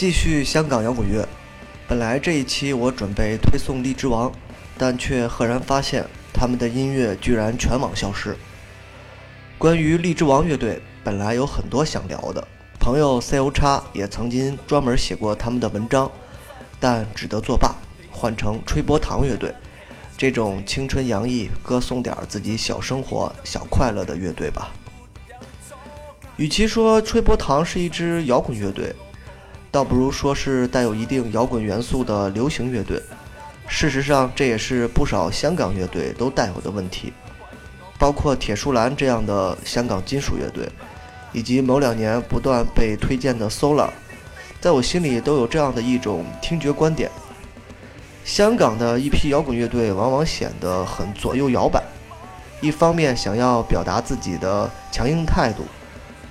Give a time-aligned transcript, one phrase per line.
[0.00, 1.28] 继续香港摇滚乐。
[1.86, 4.32] 本来这一期我准备推送荔枝王，
[4.78, 8.34] 但却赫然发现他们的音乐居然全网消失。
[9.58, 12.42] 关于荔枝王乐队，本来有很多想聊的，
[12.78, 16.10] 朋友 C O 叉也曾经专门写过他们的文章，
[16.80, 17.74] 但只得作罢，
[18.10, 19.54] 换成吹波糖乐队，
[20.16, 24.72] 这种青春洋溢、歌颂点自己小生活、小快乐的乐队吧。
[26.38, 28.94] 与其说吹波糖是一支摇滚乐队，
[29.70, 33.00] 倒不如说是带有一定摇滚元素的流行乐队。
[33.68, 37.12] 事实上，这也是不少香港乐队都带有的问题，
[37.98, 40.68] 包括铁树兰这样的香港金属乐队，
[41.32, 43.90] 以及某两年不断被推荐的 Solar，
[44.60, 47.08] 在我心里都有这样的一种听觉观点：
[48.24, 51.80] 香港的一批摇滚乐队往往显得很左右摇摆，
[52.60, 55.64] 一方面想要表达自己的强硬态度。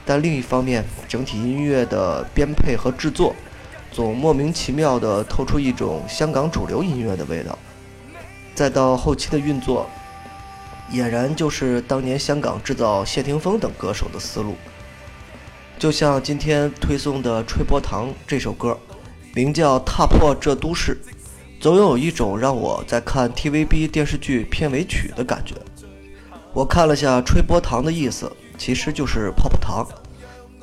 [0.09, 3.35] 但另一方面，整体音乐的编配和制作，
[3.91, 7.55] 总莫名其妙地透出一种香港主流音乐的味道。
[8.55, 9.87] 再到后期的运作，
[10.91, 14.55] 俨然就是当年香港制造谢霆锋等歌手的思路。
[15.77, 18.75] 就像今天推送的《吹波糖》这首歌，
[19.35, 20.99] 名叫《踏破这都市》，
[21.61, 25.53] 总有一种让我在看 TVB 电视剧片尾曲的感觉。
[26.51, 28.35] 我看了下“吹波糖”的意思。
[28.59, 29.87] 其实就是泡泡糖，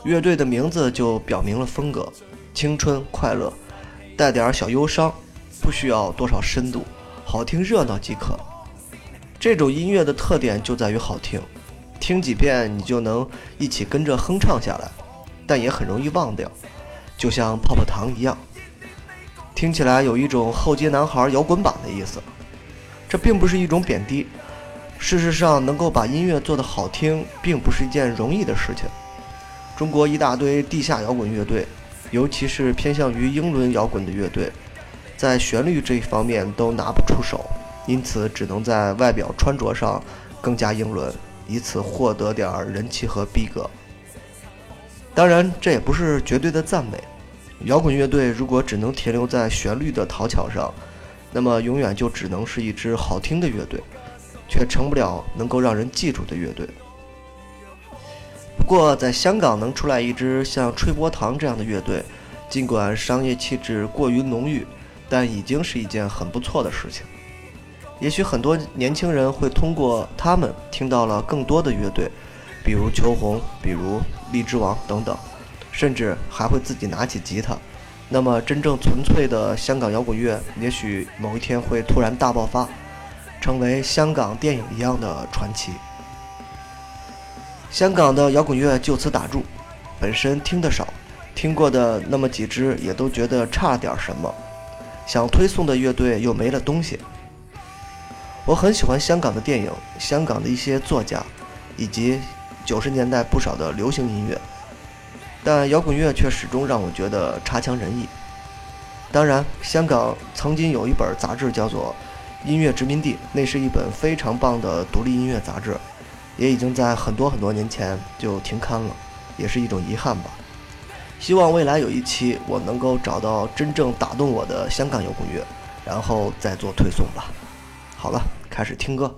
[0.04, 2.12] 乐队的名字就表明了风格：
[2.52, 3.50] 青春、快乐，
[4.18, 5.12] 带点小忧伤，
[5.62, 6.84] 不需要多少深度，
[7.24, 8.38] 好听热闹即可。
[9.40, 11.40] 这种音乐的特点就在于好听，
[11.98, 14.90] 听几遍你就能一起跟着哼唱下来，
[15.46, 16.50] 但也很容易忘掉，
[17.16, 18.36] 就像泡泡糖一样。
[19.54, 22.20] 听起来有一种后街男孩摇滚版的意思，
[23.08, 24.26] 这并不是一种贬低。
[24.98, 28.86] 事实上，能够把音乐做得好听，并不是一件容易的事情。
[29.76, 31.66] 中国一大堆地下摇滚乐队，
[32.10, 34.50] 尤其是偏向于英伦摇滚的乐队，
[35.16, 37.44] 在旋律这一方面都拿不出手，
[37.86, 40.02] 因此只能在外表穿着上
[40.40, 41.12] 更加英伦，
[41.46, 43.68] 以此获得点人气和逼格。
[45.14, 46.98] 当然，这也不是绝对的赞美。
[47.64, 50.72] 摇滚乐队如果只能停留在旋律的讨巧上，
[51.32, 53.80] 那么永远就只能是一支好听的乐队。
[54.48, 56.68] 却成不了能够让人记住的乐队。
[58.56, 62.02] 不过，在香港能出来一支像吹波糖这样的乐队，
[62.48, 64.66] 尽管商业气质过于浓郁，
[65.08, 67.04] 但已经是一件很不错的事情。
[68.00, 72.10] 也许很多年轻人会通过他们听到了更多的乐队，
[72.64, 74.00] 比如秋红，比如
[74.32, 75.16] 荔枝王等等，
[75.70, 77.56] 甚至还会自己拿起吉他。
[78.08, 82.68] 那么，真正纯粹的香港摇滚乐，也许某一天会突然大爆发。
[83.46, 85.70] 成为香港电影一样的传奇。
[87.70, 89.44] 香港的摇滚乐就此打住，
[90.00, 90.88] 本身听得少，
[91.32, 94.34] 听过的那么几支也都觉得差点什么，
[95.06, 96.98] 想推送的乐队又没了东西。
[98.44, 101.22] 我很喜欢香港的电影，香港的一些作家，
[101.76, 102.20] 以及
[102.64, 104.36] 九十年代不少的流行音乐，
[105.44, 108.08] 但摇滚乐却始终让我觉得差强人意。
[109.12, 111.94] 当然，香港曾经有一本杂志叫做。
[112.44, 115.76] 音乐殖民地，那是一本非常棒的独立音乐杂志，
[116.36, 118.94] 也已经在很多很多年前就停刊了，
[119.36, 120.30] 也是一种遗憾吧。
[121.18, 125.42] 希望未来有一期我能够找到真正打动我的香港摇滚乐，
[125.84, 127.24] 然后再做推送吧。
[127.96, 128.20] 好了，
[128.50, 129.12] 开始听歌。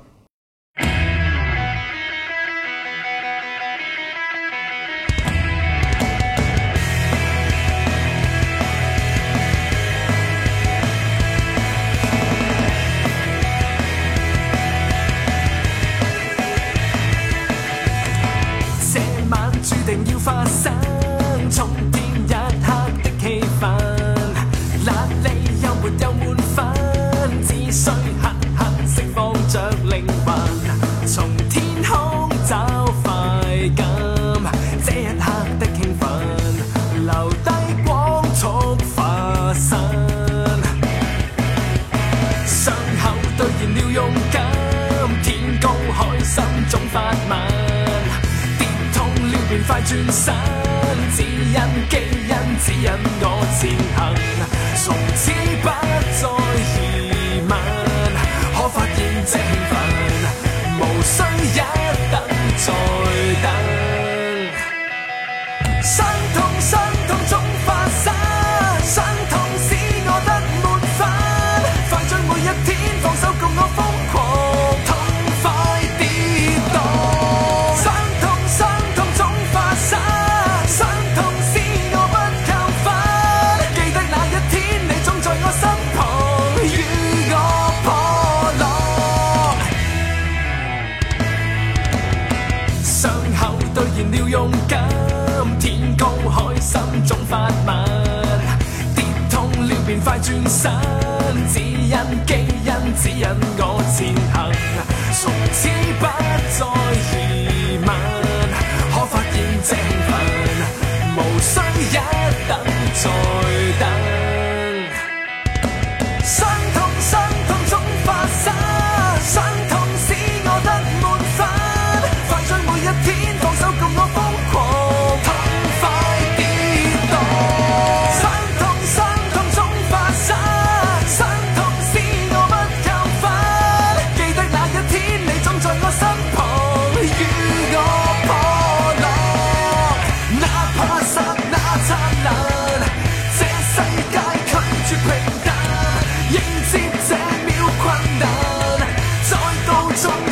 [49.69, 50.35] 快转身，
[51.15, 51.61] 只因
[51.91, 53.25] 基因指引我
[53.61, 53.99] 前行，
[96.61, 97.85] 心中发问
[98.95, 100.71] 跌痛了便快转身
[101.53, 101.97] 只因
[102.27, 102.35] 基
[102.65, 103.27] 因指引
[103.59, 104.53] 我前行
[105.13, 105.69] 从此
[105.99, 106.07] 不
[106.57, 106.67] 再
[107.17, 107.89] 疑问
[108.93, 110.11] 可发现这兴奋
[111.17, 111.97] 无需一
[112.49, 112.59] 等
[112.95, 113.38] 再。
[150.01, 150.28] It's